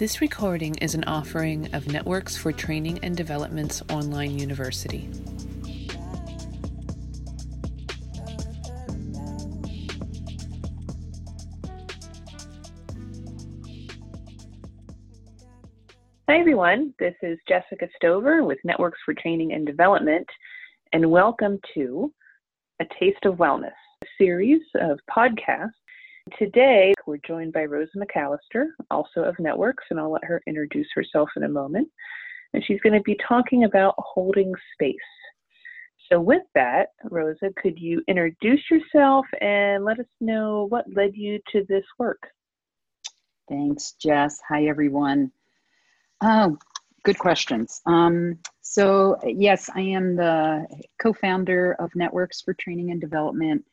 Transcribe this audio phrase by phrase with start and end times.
[0.00, 5.10] This recording is an offering of Networks for Training and Development's online university.
[16.26, 16.94] Hi, everyone.
[16.98, 20.26] This is Jessica Stover with Networks for Training and Development,
[20.94, 22.10] and welcome to
[22.80, 23.68] A Taste of Wellness,
[24.02, 25.68] a series of podcasts
[26.38, 31.30] Today, we're joined by Rosa McAllister, also of Networks, and I'll let her introduce herself
[31.36, 31.88] in a moment.
[32.52, 34.96] And she's going to be talking about holding space.
[36.10, 41.40] So, with that, Rosa, could you introduce yourself and let us know what led you
[41.52, 42.22] to this work?
[43.48, 44.40] Thanks, Jess.
[44.48, 45.32] Hi, everyone.
[46.20, 46.58] Oh,
[47.04, 47.80] good questions.
[47.86, 50.66] Um, so, yes, I am the
[51.00, 53.64] co founder of Networks for Training and Development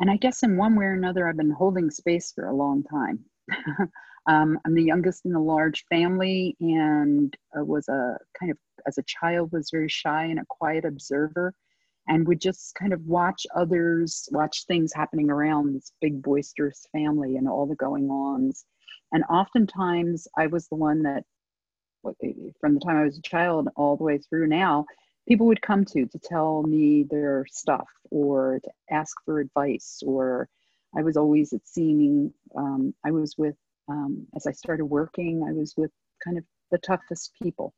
[0.00, 2.82] and I guess in one way or another, I've been holding space for a long
[2.84, 3.20] time.
[4.26, 8.96] um, I'm the youngest in a large family and uh, was a kind of, as
[8.96, 11.54] a child, was very shy and a quiet observer
[12.08, 17.36] and would just kind of watch others, watch things happening around this big, boisterous family
[17.36, 18.64] and all the going ons.
[19.12, 21.24] And oftentimes I was the one that,
[22.60, 24.86] from the time I was a child all the way through now,
[25.30, 30.48] people would come to to tell me their stuff or to ask for advice or
[30.98, 33.54] i was always at seeming um, i was with
[33.88, 35.92] um, as i started working i was with
[36.24, 37.72] kind of the toughest people.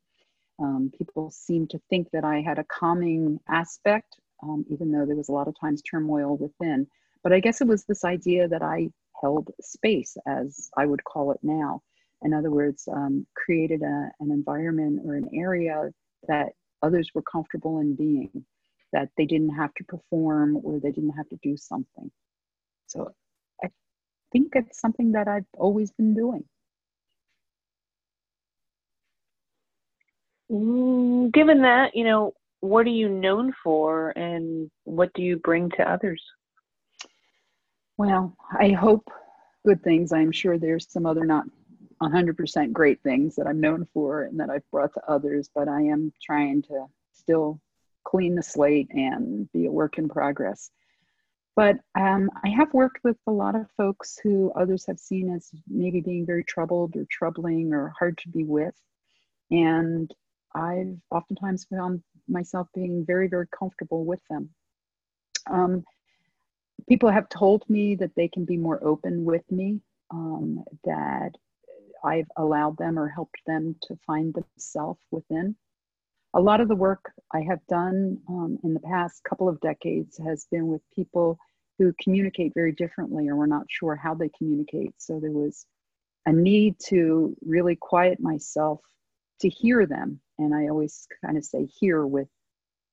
[0.59, 5.15] Um, people seemed to think that i had a calming aspect um, even though there
[5.15, 6.87] was a lot of times turmoil within.
[7.21, 8.89] But i guess it was this idea that i
[9.21, 11.83] held space as i would call it now.
[12.23, 15.91] In other words um, created a, an environment or an area
[16.27, 18.45] that others were comfortable in being,
[18.91, 22.11] that they didn't have to perform or they didn't have to do something.
[22.87, 23.11] So
[23.63, 23.69] I
[24.31, 26.43] think it's something that I've always been doing.
[30.51, 35.69] Mm, given that, you know, what are you known for and what do you bring
[35.71, 36.23] to others?
[37.97, 39.09] Well, I hope
[39.65, 40.11] good things.
[40.13, 41.45] I'm sure there's some other not
[42.03, 45.81] 100% great things that I'm known for and that I've brought to others, but I
[45.81, 47.59] am trying to still
[48.03, 50.71] clean the slate and be a work in progress.
[51.55, 55.51] But um, I have worked with a lot of folks who others have seen as
[55.67, 58.73] maybe being very troubled or troubling or hard to be with.
[59.51, 60.11] And
[60.55, 64.49] I've oftentimes found myself being very, very comfortable with them.
[65.47, 65.83] Um,
[66.87, 71.35] people have told me that they can be more open with me, um, that
[72.03, 75.55] I've allowed them or helped them to find themselves within.
[76.33, 80.17] A lot of the work I have done um, in the past couple of decades
[80.17, 81.37] has been with people
[81.77, 84.93] who communicate very differently or we're not sure how they communicate.
[84.97, 85.65] So there was
[86.25, 88.79] a need to really quiet myself
[89.41, 90.19] to hear them.
[90.39, 92.29] And I always kind of say hear with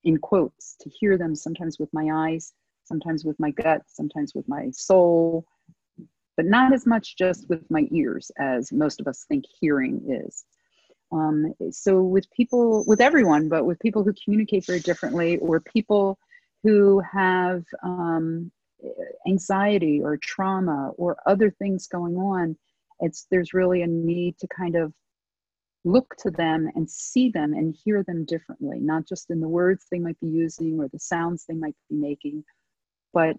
[0.05, 2.53] in quotes to hear them sometimes with my eyes,
[2.85, 5.47] sometimes with my gut, sometimes with my soul,
[6.37, 10.45] but not as much just with my ears as most of us think hearing is.
[11.13, 16.19] Um, so with people, with everyone, but with people who communicate very differently, or people
[16.63, 18.51] who have um,
[19.27, 22.57] anxiety or trauma or other things going on,
[23.01, 24.93] it's there's really a need to kind of
[25.85, 29.87] look to them and see them and hear them differently, not just in the words
[29.91, 32.45] they might be using or the sounds they might be making,
[33.13, 33.37] but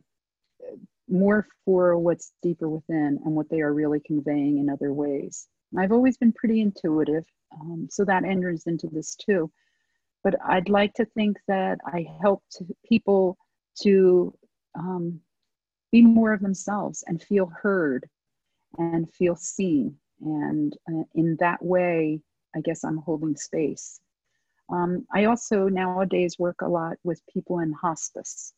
[1.11, 5.47] more for what's deeper within and what they are really conveying in other ways.
[5.77, 7.25] I've always been pretty intuitive,
[7.59, 9.51] um, so that enters into this too.
[10.23, 13.37] But I'd like to think that I helped people
[13.81, 14.33] to
[14.75, 15.19] um,
[15.91, 18.07] be more of themselves and feel heard
[18.77, 19.95] and feel seen.
[20.21, 22.21] And uh, in that way,
[22.55, 23.99] I guess I'm holding space.
[24.69, 28.53] Um, I also nowadays work a lot with people in hospice.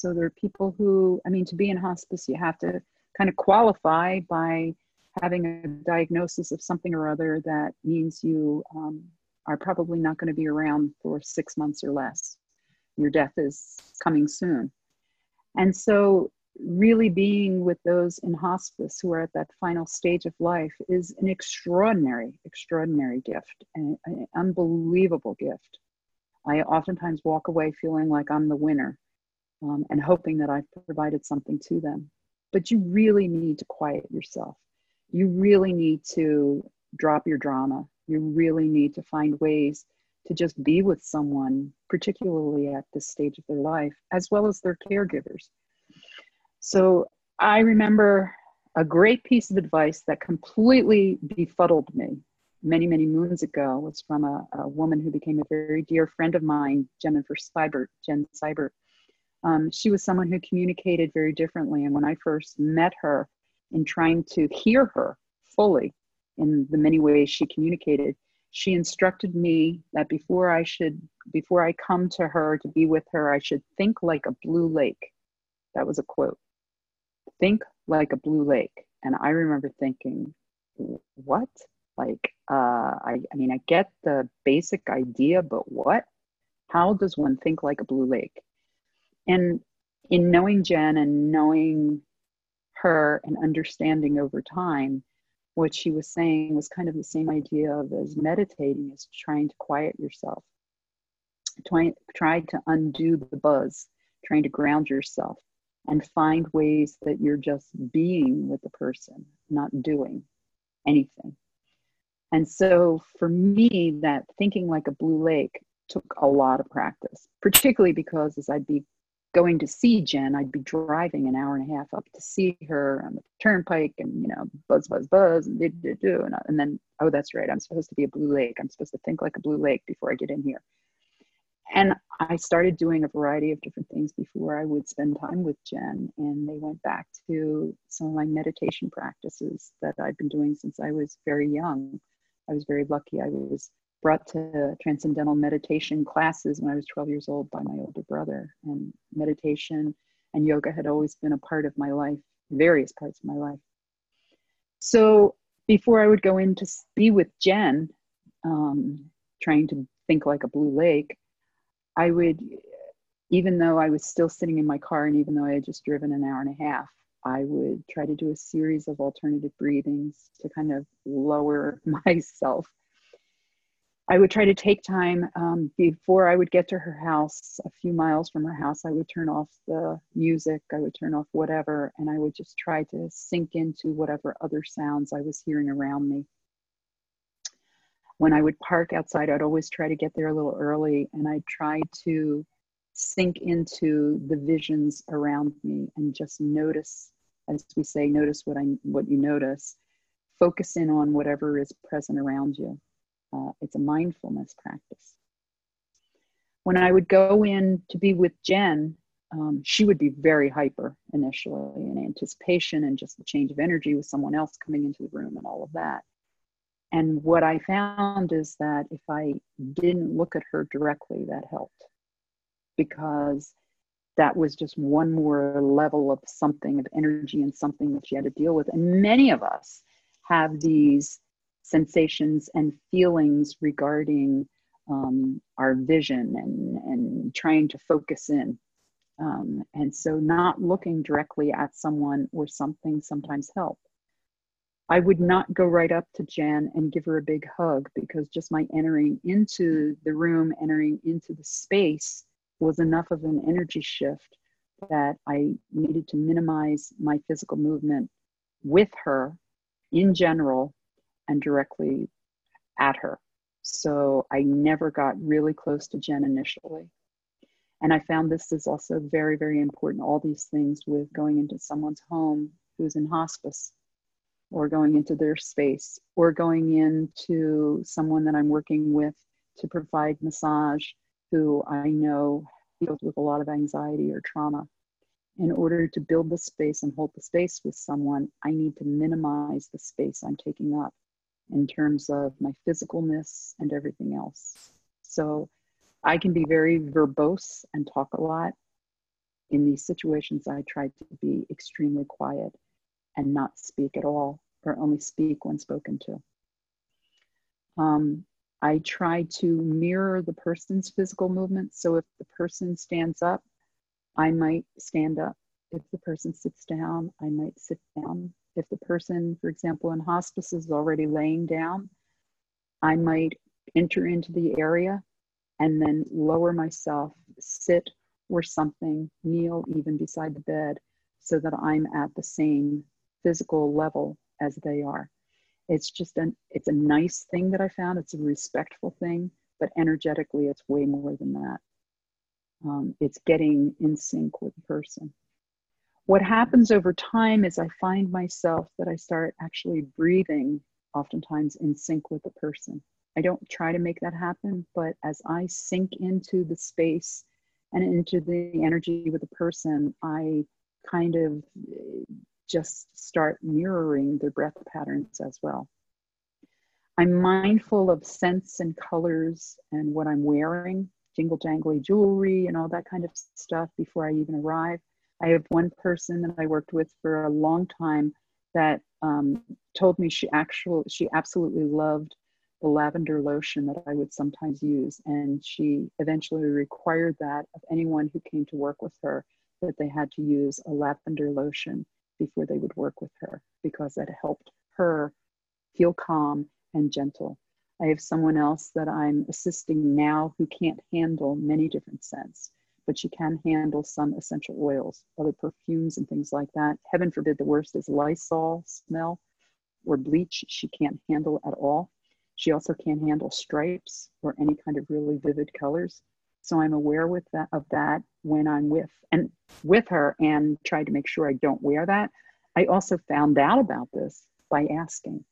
[0.00, 2.82] So there are people who, I mean, to be in hospice, you have to
[3.16, 4.74] kind of qualify by
[5.22, 9.02] having a diagnosis of something or other that means you um,
[9.46, 12.36] are probably not going to be around for six months or less.
[12.98, 14.70] Your death is coming soon.
[15.56, 20.32] And so, really being with those in hospice who are at that final stage of
[20.40, 25.78] life is an extraordinary, extraordinary gift, an, an unbelievable gift.
[26.46, 28.98] I oftentimes walk away feeling like I'm the winner
[29.62, 32.10] um, and hoping that I've provided something to them.
[32.52, 34.56] But you really need to quiet yourself.
[35.10, 37.86] You really need to drop your drama.
[38.06, 39.84] You really need to find ways
[40.26, 44.60] to just be with someone, particularly at this stage of their life, as well as
[44.60, 45.48] their caregivers.
[46.60, 47.06] So
[47.38, 48.34] I remember
[48.76, 52.18] a great piece of advice that completely befuddled me
[52.62, 56.34] many, many moons ago was from a, a woman who became a very dear friend
[56.34, 58.70] of mine, Jennifer Seibert, Jen Seibert.
[59.46, 61.84] Um, she was someone who communicated very differently.
[61.84, 63.28] And when I first met her
[63.70, 65.16] in trying to hear her
[65.54, 65.94] fully
[66.36, 68.16] in the many ways she communicated,
[68.50, 71.00] she instructed me that before I should,
[71.32, 74.66] before I come to her to be with her, I should think like a blue
[74.66, 75.12] lake.
[75.76, 76.38] That was a quote.
[77.38, 78.86] Think like a blue lake.
[79.04, 80.34] And I remember thinking,
[81.14, 81.48] what?
[81.96, 86.02] Like, uh, I, I mean, I get the basic idea, but what?
[86.68, 88.40] How does one think like a blue lake?
[89.26, 89.60] And
[90.10, 92.02] in knowing Jen and knowing
[92.74, 95.02] her and understanding over time,
[95.54, 99.48] what she was saying was kind of the same idea of as meditating is trying
[99.48, 100.44] to quiet yourself,
[101.66, 103.86] trying try to undo the buzz,
[104.26, 105.38] trying to ground yourself
[105.88, 110.22] and find ways that you're just being with the person, not doing
[110.86, 111.36] anything.
[112.32, 115.58] And so for me, that thinking like a blue lake
[115.88, 118.82] took a lot of practice, particularly because as I'd be
[119.36, 122.56] going to see Jen, I'd be driving an hour and a half up to see
[122.70, 126.38] her on the turnpike and, you know, buzz, buzz, buzz, and, do, do, and, uh,
[126.46, 128.56] and then, oh, that's right, I'm supposed to be a blue lake.
[128.58, 130.62] I'm supposed to think like a blue lake before I get in here.
[131.74, 135.56] And I started doing a variety of different things before I would spend time with
[135.66, 136.08] Jen.
[136.16, 140.80] And they went back to some of my meditation practices that I've been doing since
[140.80, 142.00] I was very young.
[142.48, 143.20] I was very lucky.
[143.20, 143.70] I was
[144.02, 148.54] brought to transcendental meditation classes when I was 12 years old by my older brother.
[148.64, 149.94] And meditation
[150.34, 152.18] and yoga had always been a part of my life,
[152.50, 153.58] various parts of my life.
[154.78, 155.34] So
[155.66, 157.88] before I would go in to be with Jen,
[158.44, 159.10] um,
[159.42, 161.16] trying to think like a blue lake,
[161.96, 162.38] I would,
[163.30, 165.84] even though I was still sitting in my car and even though I had just
[165.84, 166.86] driven an hour and a half,
[167.24, 172.70] I would try to do a series of alternative breathings to kind of lower myself.
[174.08, 177.70] I would try to take time um, before I would get to her house, a
[177.82, 178.84] few miles from her house.
[178.84, 182.56] I would turn off the music, I would turn off whatever, and I would just
[182.56, 186.24] try to sink into whatever other sounds I was hearing around me.
[188.18, 191.28] When I would park outside, I'd always try to get there a little early and
[191.28, 192.46] I'd try to
[192.94, 197.10] sink into the visions around me and just notice
[197.48, 199.76] as we say, notice what I what you notice.
[200.38, 202.78] Focus in on whatever is present around you.
[203.36, 205.14] Uh, it's a mindfulness practice.
[206.64, 208.96] When I would go in to be with Jen,
[209.32, 213.94] um, she would be very hyper initially in anticipation and just the change of energy
[213.94, 216.02] with someone else coming into the room and all of that.
[216.92, 219.34] And what I found is that if I
[219.74, 221.84] didn't look at her directly, that helped
[222.76, 223.52] because
[224.16, 228.24] that was just one more level of something of energy and something that she had
[228.24, 228.68] to deal with.
[228.68, 229.82] And many of us
[230.28, 231.20] have these
[231.66, 234.46] sensations and feelings regarding
[234.88, 238.58] um, our vision and, and trying to focus in.
[239.20, 243.78] Um, and so, not looking directly at someone or something sometimes help.
[244.88, 248.28] I would not go right up to Jan and give her a big hug because
[248.28, 252.24] just my entering into the room, entering into the space,
[252.60, 254.36] was enough of an energy shift
[254.90, 258.10] that I needed to minimize my physical movement
[258.62, 259.32] with her
[259.92, 260.74] in general
[261.28, 262.08] and directly
[262.78, 263.18] at her.
[263.62, 266.88] So I never got really close to Jen initially.
[267.82, 270.04] And I found this is also very, very important.
[270.04, 273.72] All these things with going into someone's home who's in hospice,
[274.50, 279.14] or going into their space, or going into someone that I'm working with
[279.58, 280.86] to provide massage
[281.32, 282.44] who I know
[282.80, 284.68] deals with a lot of anxiety or trauma.
[285.38, 288.84] In order to build the space and hold the space with someone, I need to
[288.84, 290.94] minimize the space I'm taking up
[291.50, 294.70] in terms of my physicalness and everything else.
[295.02, 295.48] So
[296.04, 298.52] I can be very verbose and talk a lot.
[299.50, 302.52] In these situations, I try to be extremely quiet
[303.16, 306.22] and not speak at all, or only speak when spoken to.
[307.78, 308.24] Um,
[308.62, 311.74] I try to mirror the person's physical movement.
[311.74, 313.42] So if the person stands up,
[314.16, 315.36] I might stand up.
[315.72, 318.32] If the person sits down, I might sit down.
[318.56, 321.88] If the person, for example, in hospice is already laying down,
[322.82, 323.38] I might
[323.74, 325.02] enter into the area
[325.60, 327.88] and then lower myself, sit
[328.28, 330.78] or something, kneel even beside the bed
[331.20, 332.84] so that I'm at the same
[333.22, 335.08] physical level as they are.
[335.68, 337.98] It's just an it's a nice thing that i found.
[337.98, 341.58] It's a respectful thing but energetically it's way more than that.
[342.64, 345.12] Um, it's getting in sync with the person
[346.06, 350.60] what happens over time is I find myself that I start actually breathing
[350.94, 352.80] oftentimes in sync with the person.
[353.18, 357.24] I don't try to make that happen, but as I sink into the space
[357.72, 360.44] and into the energy with the person, I
[360.88, 362.04] kind of eh,
[362.48, 365.68] just start mirroring their breath patterns as well.
[366.98, 372.68] I'm mindful of scents and colors and what I'm wearing, jingle jangly jewelry and all
[372.68, 374.80] that kind of stuff before I even arrive.
[375.22, 378.12] I have one person that I worked with for a long time
[378.54, 379.42] that um,
[379.76, 382.14] told me she actually she absolutely loved
[382.62, 388.10] the lavender lotion that I would sometimes use, and she eventually required that of anyone
[388.12, 389.24] who came to work with her
[389.62, 391.84] that they had to use a lavender lotion
[392.18, 395.12] before they would work with her because it helped her
[395.76, 397.38] feel calm and gentle.
[397.82, 402.50] I have someone else that I'm assisting now who can't handle many different scents,
[402.86, 406.76] but she can handle some essential oils, other perfumes, and things like that.
[406.92, 409.18] Heaven forbid, the worst is Lysol smell
[409.84, 411.90] or bleach, she can't handle at all.
[412.34, 416.02] She also can't handle stripes or any kind of really vivid colors.
[416.42, 419.30] So I'm aware with that of that when I'm with and
[419.62, 422.10] with her and try to make sure I don't wear that.
[422.56, 425.24] I also found out about this by asking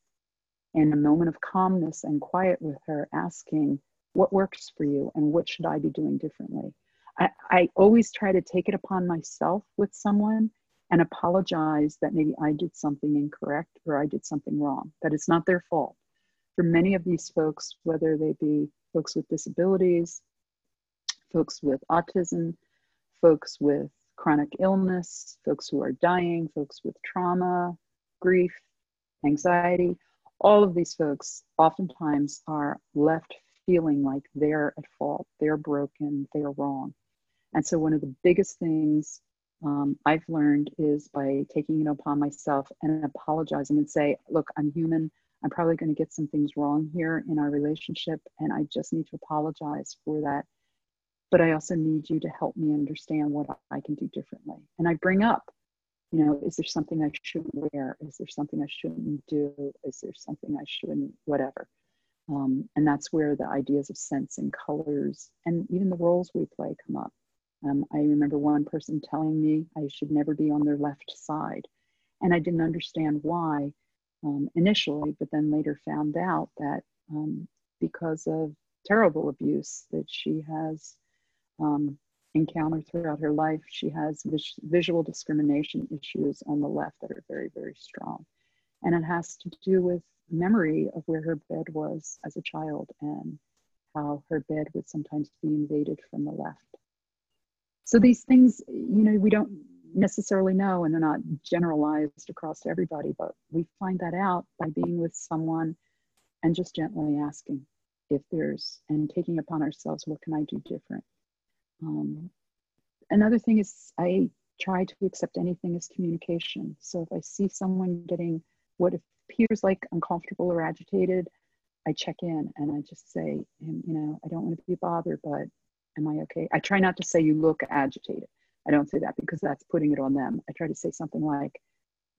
[0.75, 3.81] in a moment of calmness and quiet with her, asking
[4.13, 6.75] what works for you and what should I be doing differently.
[7.19, 10.51] I, I always try to take it upon myself with someone
[10.91, 15.29] and apologize that maybe I did something incorrect or I did something wrong, that it's
[15.29, 15.97] not their fault.
[16.57, 20.23] For many of these folks, whether they be folks with disabilities,
[21.33, 22.55] folks with autism,
[23.21, 27.77] folks with chronic illness, folks who are dying, folks with trauma,
[28.21, 28.53] grief,
[29.25, 29.97] anxiety.
[30.41, 33.35] All of these folks oftentimes are left
[33.67, 36.95] feeling like they're at fault, they're broken, they're wrong.
[37.55, 39.21] And so, one of the biggest things
[39.65, 44.73] um, I've learned is by taking it upon myself and apologizing and say, look, I'm
[44.73, 45.11] human.
[45.43, 48.93] I'm probably going to get some things wrong here in our relationship, and I just
[48.93, 50.45] need to apologize for that
[51.35, 54.59] but I also need you to help me understand what I can do differently.
[54.79, 55.43] And I bring up,
[56.13, 57.97] you know, is there something I shouldn't wear?
[58.01, 59.73] Is there something I shouldn't do?
[59.83, 61.67] Is there something I shouldn't, whatever?
[62.29, 66.47] Um, and that's where the ideas of scents and colors and even the roles we
[66.55, 67.13] play come up.
[67.65, 71.67] Um, I remember one person telling me I should never be on their left side.
[72.21, 73.73] And I didn't understand why
[74.25, 77.49] um, initially, but then later found out that um,
[77.81, 78.55] because of
[78.87, 80.97] terrible abuse that she has
[81.61, 81.99] um,
[82.35, 83.61] encountered throughout her life.
[83.69, 88.25] She has vis- visual discrimination issues on the left that are very, very strong.
[88.83, 92.91] And it has to do with memory of where her bed was as a child
[93.01, 93.39] and
[93.95, 96.77] how her bed would sometimes be invaded from the left.
[97.85, 99.51] So these things, you know, we don't
[99.95, 104.99] necessarily know and they're not generalized across everybody, but we find that out by being
[104.99, 105.77] with someone
[106.43, 107.65] and just gently asking
[108.11, 111.05] if there's and taking upon ourselves, what can I do different?
[111.83, 112.31] Um,
[113.11, 116.77] another thing is I try to accept anything as communication.
[116.81, 118.43] So if I see someone getting
[118.77, 121.29] what appears like uncomfortable or agitated,
[121.87, 125.21] I check in and I just say, you know, I don't want to be bothered,
[125.23, 125.49] but
[125.99, 126.49] am I okay?
[126.53, 128.29] I try not to say you look agitated.
[128.67, 130.43] I don't say that because that's putting it on them.
[130.49, 131.61] I try to say something like,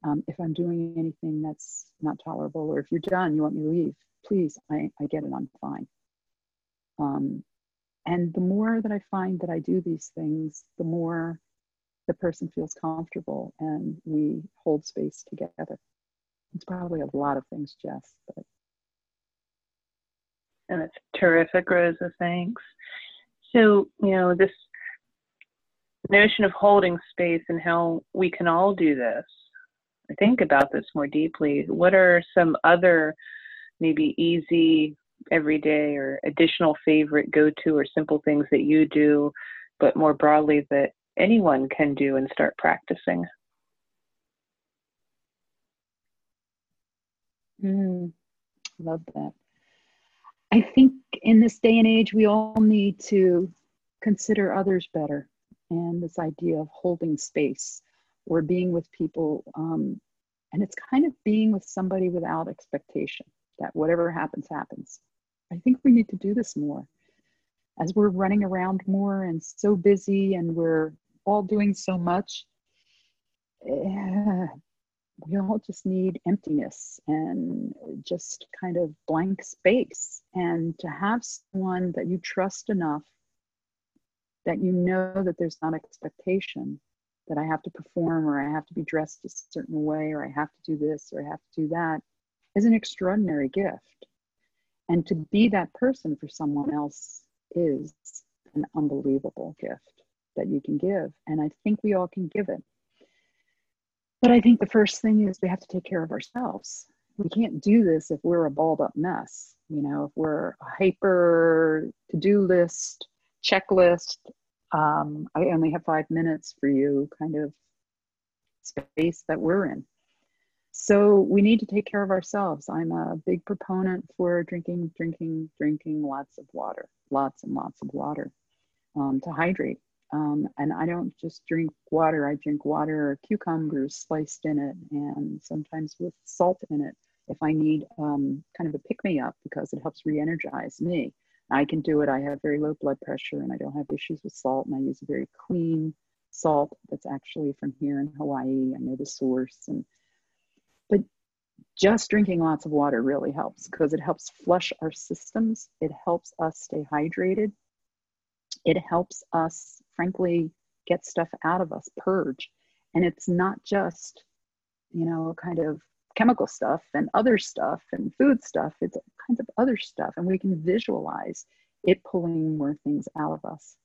[0.03, 3.63] um, if I'm doing anything that's not tolerable, or if you're done, you want me
[3.63, 5.87] to leave, please, I, I get it, I'm fine.
[6.99, 7.43] Um,
[8.05, 11.39] and the more that I find that I do these things, the more
[12.07, 15.79] the person feels comfortable and we hold space together.
[16.53, 18.45] It's probably a lot of things, Jess, but
[20.69, 22.11] and it's terrific, Rosa.
[22.19, 22.61] Thanks.
[23.55, 24.51] So, you know, this
[26.09, 29.23] notion of holding space and how we can all do this.
[30.11, 31.65] I think about this more deeply.
[31.67, 33.15] What are some other
[33.79, 34.97] maybe easy
[35.31, 39.31] everyday or additional favorite go to or simple things that you do,
[39.79, 43.25] but more broadly that anyone can do and start practicing?
[47.63, 48.11] Mm,
[48.79, 49.31] love that.
[50.55, 53.51] I think in this day and age, we all need to
[54.01, 55.27] consider others better.
[55.69, 57.81] And this idea of holding space
[58.25, 59.43] or being with people.
[59.55, 59.99] Um,
[60.53, 63.25] and it's kind of being with somebody without expectation
[63.59, 65.01] that whatever happens, happens.
[65.51, 66.87] I think we need to do this more.
[67.81, 70.93] As we're running around more and so busy and we're
[71.25, 72.45] all doing so much,
[73.67, 74.47] eh,
[75.19, 80.21] we all just need emptiness and just kind of blank space.
[80.33, 83.03] And to have someone that you trust enough
[84.45, 86.79] that you know that there's not expectation
[87.27, 90.23] that I have to perform or I have to be dressed a certain way or
[90.23, 92.01] I have to do this or I have to do that
[92.55, 94.05] is an extraordinary gift.
[94.87, 97.23] And to be that person for someone else
[97.55, 97.93] is
[98.53, 100.03] an unbelievable gift
[100.35, 101.11] that you can give.
[101.25, 102.63] And I think we all can give it.
[104.25, 106.87] But I think the first thing is we have to take care of ourselves.
[107.19, 109.53] We can't do this if we're a balled up mess.
[109.69, 113.07] You know, if we're a hyper to do list,
[113.43, 114.17] checklist,
[114.71, 117.53] um, I only have five minutes for you kind of
[118.63, 119.85] space that we're in.
[120.71, 122.67] So we need to take care of ourselves.
[122.67, 127.93] I'm a big proponent for drinking, drinking, drinking lots of water, lots and lots of
[127.93, 128.31] water
[128.95, 129.77] um, to hydrate.
[130.13, 134.75] Um, and I don't just drink water, I drink water or cucumbers sliced in it
[134.91, 136.95] and sometimes with salt in it
[137.27, 140.79] if I need um, kind of a pick me up because it helps re energize
[140.79, 141.13] me.
[141.51, 142.09] I can do it.
[142.09, 144.79] I have very low blood pressure and I don't have issues with salt, and I
[144.79, 145.93] use a very clean
[146.31, 148.73] salt that's actually from here in Hawaii.
[148.75, 149.85] I know the source and
[150.89, 151.01] but
[151.77, 155.69] just drinking lots of water really helps because it helps flush our systems.
[155.81, 157.51] It helps us stay hydrated.
[158.65, 160.51] It helps us, frankly,
[160.87, 162.49] get stuff out of us, purge.
[162.93, 164.23] And it's not just,
[164.91, 165.81] you know, kind of
[166.15, 168.73] chemical stuff and other stuff and food stuff.
[168.81, 168.97] It's
[169.27, 170.13] kinds of other stuff.
[170.17, 171.45] And we can visualize
[171.83, 173.75] it pulling more things out of us.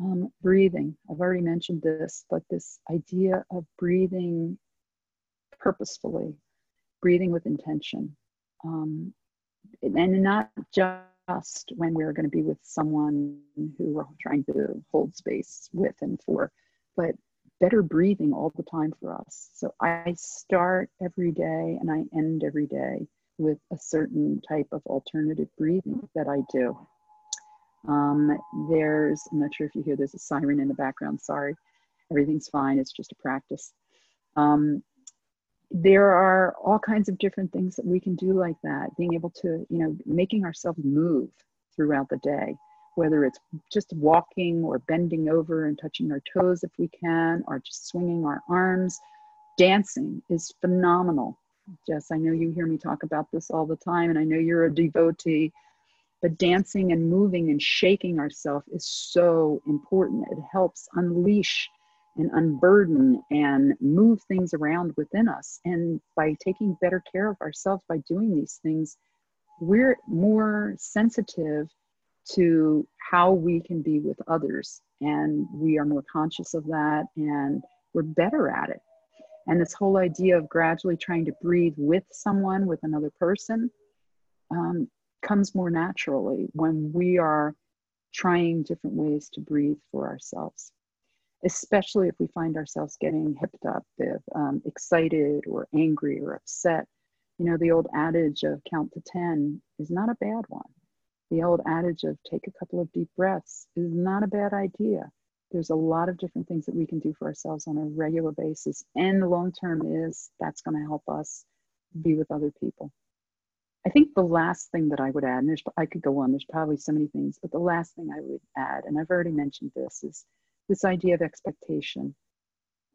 [0.00, 0.96] Um, breathing.
[1.10, 4.58] I've already mentioned this, but this idea of breathing
[5.58, 6.34] purposefully,
[7.02, 8.16] breathing with intention,
[8.64, 9.12] um,
[9.82, 11.02] and not just
[11.76, 16.20] when we're going to be with someone who we're trying to hold space with and
[16.24, 16.50] for,
[16.96, 17.14] but
[17.60, 19.50] better breathing all the time for us.
[19.54, 23.06] So I start every day and I end every day
[23.38, 26.76] with a certain type of alternative breathing that I do.
[27.88, 28.36] Um,
[28.70, 31.20] there's, I'm not sure if you hear, there's a siren in the background.
[31.20, 31.54] Sorry,
[32.10, 32.78] everything's fine.
[32.78, 33.72] It's just a practice.
[34.36, 34.82] Um,
[35.70, 39.30] there are all kinds of different things that we can do like that being able
[39.30, 41.28] to you know making ourselves move
[41.76, 42.56] throughout the day
[42.96, 43.38] whether it's
[43.72, 48.26] just walking or bending over and touching our toes if we can or just swinging
[48.26, 49.00] our arms.
[49.56, 51.38] Dancing is phenomenal.
[51.86, 54.36] Jess i know you hear me talk about this all the time and i know
[54.36, 55.52] you're a devotee
[56.22, 60.26] but dancing and moving and shaking ourselves is so important.
[60.30, 61.68] It helps unleash
[62.16, 65.60] and unburden and move things around within us.
[65.64, 68.96] And by taking better care of ourselves by doing these things,
[69.60, 71.68] we're more sensitive
[72.32, 74.82] to how we can be with others.
[75.00, 77.62] And we are more conscious of that and
[77.94, 78.80] we're better at it.
[79.46, 83.70] And this whole idea of gradually trying to breathe with someone, with another person,
[84.50, 84.88] um,
[85.22, 87.54] comes more naturally when we are
[88.12, 90.72] trying different ways to breathe for ourselves
[91.44, 96.86] especially if we find ourselves getting hipped up, if um, excited or angry or upset.
[97.38, 100.68] You know, the old adage of count to 10 is not a bad one.
[101.30, 105.10] The old adage of take a couple of deep breaths is not a bad idea.
[105.50, 108.32] There's a lot of different things that we can do for ourselves on a regular
[108.32, 108.84] basis.
[108.94, 111.44] And the long term is that's going to help us
[112.02, 112.92] be with other people.
[113.86, 116.32] I think the last thing that I would add, and there's, I could go on,
[116.32, 119.30] there's probably so many things, but the last thing I would add, and I've already
[119.30, 120.24] mentioned this, is
[120.70, 122.14] this idea of expectation.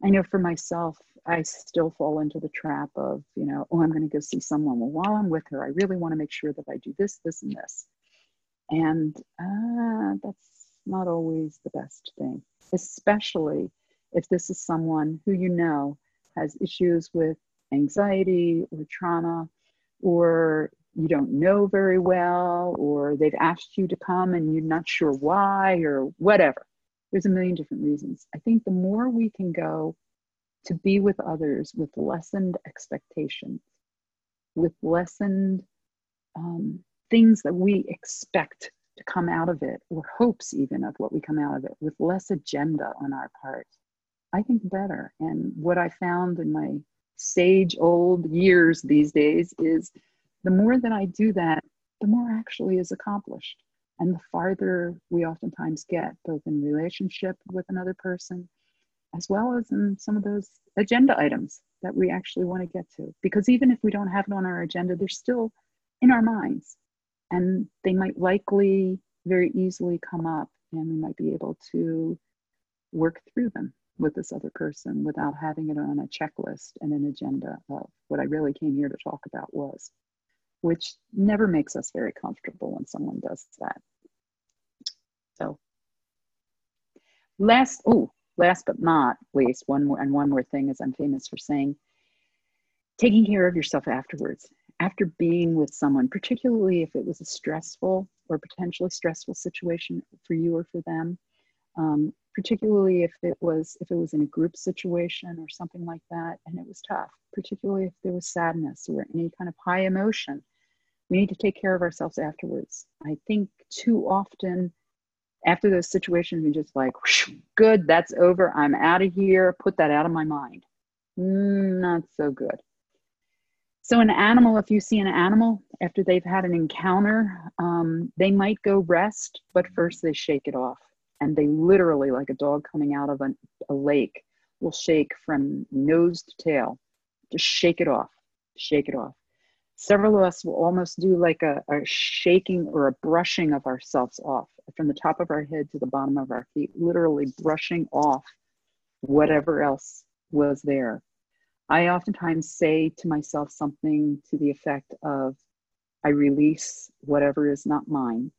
[0.03, 3.91] I know for myself, I still fall into the trap of, you know, oh, I'm
[3.91, 4.79] going to go see someone.
[4.79, 7.19] Well, while I'm with her, I really want to make sure that I do this,
[7.25, 7.85] this, and this.
[8.69, 10.49] And uh, that's
[10.85, 12.41] not always the best thing,
[12.73, 13.69] especially
[14.13, 15.97] if this is someone who you know
[16.37, 17.37] has issues with
[17.73, 19.49] anxiety or trauma,
[20.01, 24.87] or you don't know very well, or they've asked you to come and you're not
[24.87, 26.65] sure why, or whatever
[27.15, 28.27] there's a million different reasons.
[28.35, 29.95] I think the more we can go
[30.65, 33.61] to be with others with lessened expectations,
[34.53, 35.63] with lessened
[36.37, 41.13] um, things that we expect to come out of it, or hopes even of what
[41.13, 43.67] we come out of it, with less agenda on our part,
[44.33, 45.13] I think better.
[45.21, 46.79] And what I found in my
[47.15, 49.89] sage old years these days is
[50.43, 51.63] the more that I do that,
[52.01, 53.63] the more actually is accomplished
[53.99, 58.47] and the farther we oftentimes get, both in relationship with another person,
[59.15, 62.85] as well as in some of those agenda items that we actually want to get
[62.97, 63.13] to.
[63.21, 65.51] Because even if we don't have it on our agenda, they're still
[66.01, 66.77] in our minds
[67.31, 72.17] and they might likely very easily come up and we might be able to
[72.91, 77.05] work through them with this other person without having it on a checklist and an
[77.05, 79.89] agenda of what I really came here to talk about was
[80.65, 83.79] which never makes us very comfortable when someone does that.
[85.35, 85.59] So,
[87.37, 91.27] last, oh, last but not least, one more and one more thing is I'm famous
[91.27, 91.75] for saying
[92.97, 94.49] taking care of yourself afterwards.
[94.79, 100.33] After being with someone, particularly if it was a stressful or potentially stressful situation for
[100.33, 101.19] you or for them,
[101.77, 106.01] um, particularly if it was if it was in a group situation or something like
[106.09, 109.85] that and it was tough particularly if there was sadness or any kind of high
[109.85, 110.43] emotion
[111.09, 112.85] we need to take care of ourselves afterwards.
[113.05, 114.71] I think too often
[115.45, 116.93] after those situations we just like
[117.55, 118.51] good that's over.
[118.55, 119.55] I'm out of here.
[119.59, 120.63] Put that out of my mind.
[121.19, 122.59] Mm, not so good.
[123.81, 128.31] So an animal if you see an animal after they've had an encounter um, they
[128.31, 130.79] might go rest but first they shake it off.
[131.21, 133.33] And they literally, like a dog coming out of a,
[133.69, 134.21] a lake,
[134.59, 136.77] will shake from nose to tail,
[137.31, 138.09] just shake it off,
[138.57, 139.13] shake it off.
[139.77, 144.19] Several of us will almost do like a, a shaking or a brushing of ourselves
[144.19, 147.87] off from the top of our head to the bottom of our feet, literally brushing
[147.91, 148.23] off
[149.01, 151.01] whatever else was there.
[151.69, 155.35] I oftentimes say to myself something to the effect of,
[156.03, 158.31] I release whatever is not mine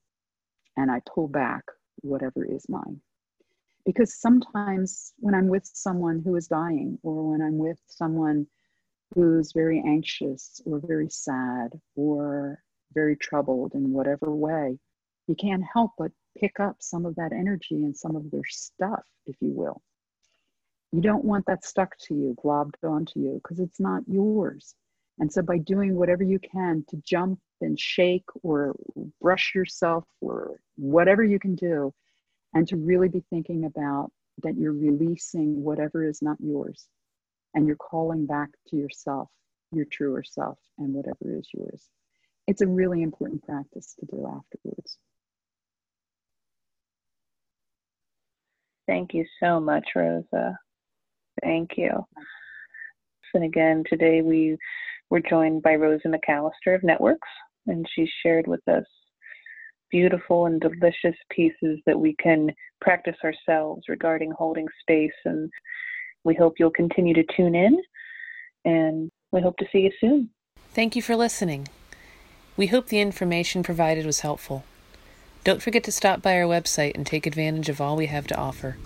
[0.77, 1.65] and I pull back
[2.03, 3.01] whatever is mine.
[3.85, 8.47] Because sometimes when I'm with someone who is dying, or when I'm with someone
[9.15, 14.79] who's very anxious, or very sad, or very troubled in whatever way,
[15.27, 19.05] you can't help but pick up some of that energy and some of their stuff,
[19.27, 19.83] if you will.
[20.93, 24.75] You don't want that stuck to you, globbed onto you, because it's not yours.
[25.19, 28.75] And so, by doing whatever you can to jump and shake or
[29.21, 31.93] brush yourself or whatever you can do,
[32.55, 36.89] and to really be thinking about that you're releasing whatever is not yours
[37.57, 39.29] and you're calling back to yourself,
[39.73, 41.89] your truer self, and whatever is yours.
[42.47, 44.99] It's a really important practice to do afterwards.
[48.87, 50.57] Thank you so much, Rosa.
[51.43, 52.07] Thank you.
[53.35, 54.57] And again, today we
[55.11, 57.29] were joined by Rosa McAllister of Networks,
[57.67, 58.85] and she shared with us
[59.91, 65.13] beautiful and delicious pieces that we can practice ourselves regarding holding space.
[65.25, 65.51] And
[66.27, 67.81] we hope you'll continue to tune in,
[68.65, 70.29] and we hope to see you soon.
[70.73, 71.69] Thank you for listening.
[72.57, 74.65] We hope the information provided was helpful.
[75.45, 78.37] Don't forget to stop by our website and take advantage of all we have to
[78.37, 78.77] offer.